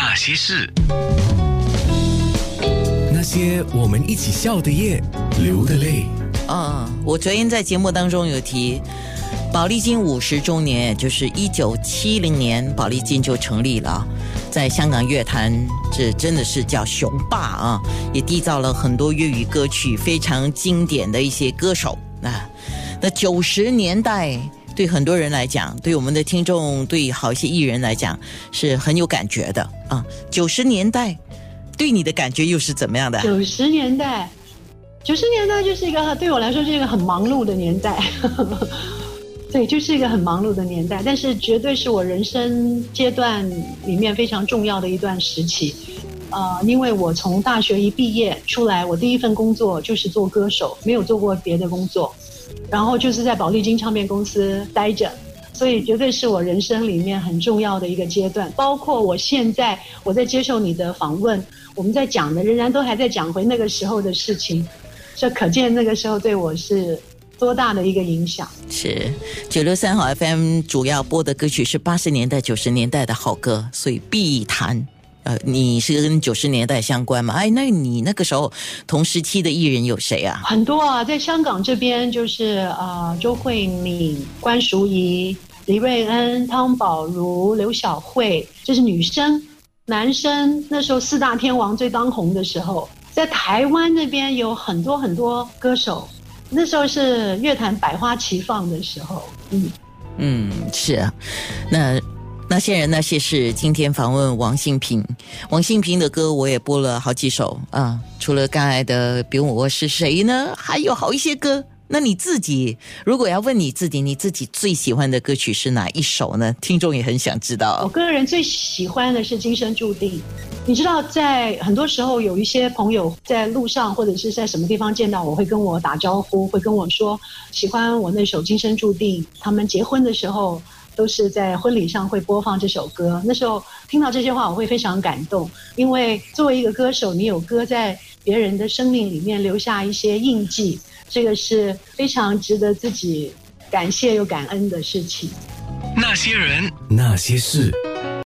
[0.00, 0.70] 那些事，
[3.12, 5.02] 那些我们一起笑的夜，
[5.42, 6.06] 流的泪。
[6.48, 8.80] 嗯，我昨天在节目当中有提，
[9.52, 14.06] 宝丽金五十周年，就是一九七零年，宝丽金就成立了，
[14.52, 15.52] 在香港乐坛，
[15.92, 17.80] 这真的是叫雄霸啊，
[18.14, 22.48] 也缔造了很多粤语歌曲非常经典的一些歌手啊。
[23.00, 24.38] 那九十年代
[24.78, 28.16] 对很多人来讲，对我们的听众，对好一些艺人来讲，
[28.52, 30.06] 是很有感觉的啊。
[30.30, 31.18] 九十年代
[31.76, 33.20] 对你的感觉又是怎么样的？
[33.20, 34.30] 九十年代，
[35.02, 38.00] 九十年代就是一个对我来说是一个很忙碌的年代，
[39.50, 43.44] 对，就是一个很忙碌的年代，但是绝对是我人生阶段
[43.84, 45.74] 里面非常重要的一段时期。
[46.30, 52.14] 呃，因为我从大学一毕业出来，我第一份工作就是做歌手，没有做过别的工作。
[52.70, 55.10] 然后就是在宝丽金唱片公司待着，
[55.52, 58.50] 所以绝对是我人生里面很重要的一个阶段。
[58.56, 61.42] 包括我现在我在接受你的访问，
[61.74, 64.66] 我们在讲的仍然都还在讲回那个时候的事情，
[65.14, 66.98] 这可见那个时候对我是
[67.38, 68.48] 多大的一个影响。
[68.70, 69.10] 是
[69.48, 74.86] 九六三号 FM 主要播的歌曲是八十年代、九十年代的好歌，所以必谈。
[75.24, 77.34] 呃，你是跟九十年代相关嘛？
[77.34, 78.50] 哎，那你那个时候
[78.86, 80.40] 同时期的艺人有谁啊？
[80.44, 89.42] 很多啊，在香港这边就是啊，周慧敏、关淑怡、黎瑞恩、汤宝如、刘晓慧，这是女生。
[89.84, 96.08] 男生那时候四大天王最当红的时候，在台湾那边有很多很多歌手，
[96.48, 99.22] 那时候是乐坛百花齐放的时候。
[99.50, 99.70] 嗯
[100.16, 101.12] 嗯，是啊，
[101.70, 102.00] 那。
[102.50, 105.04] 那些人那些事，今天访问王心平。
[105.50, 111.62] 王心平的歌我也播了好几首啊，除了刚才的《别问我是谁》呢，还有好一些歌。
[111.90, 116.54] 那你自己如果要问你自己，你自己最喜欢的歌曲是哪一首呢？
[116.62, 117.80] 听众也很想知道。
[117.82, 120.12] 我个人最喜欢的是《今生注定》。
[120.64, 127.20] 你知道，在很多时候，有一些朋友在路上或者是在什么地方见到我，会跟我打招呼，会跟我说
[127.52, 129.22] 喜欢我那首《今生注定》。
[129.38, 130.62] 他们结婚的时候。
[130.98, 133.22] 都是在婚礼上会播放这首歌。
[133.24, 140.76] 那时候听到这些话，我会非常感动，因为作为一个歌手，你有歌在别人的生命里面留下一些印记，
[141.08, 143.32] 这个是非常值得自己
[143.70, 145.30] 感谢又感恩的事情。
[145.96, 147.72] 那些人，那些事。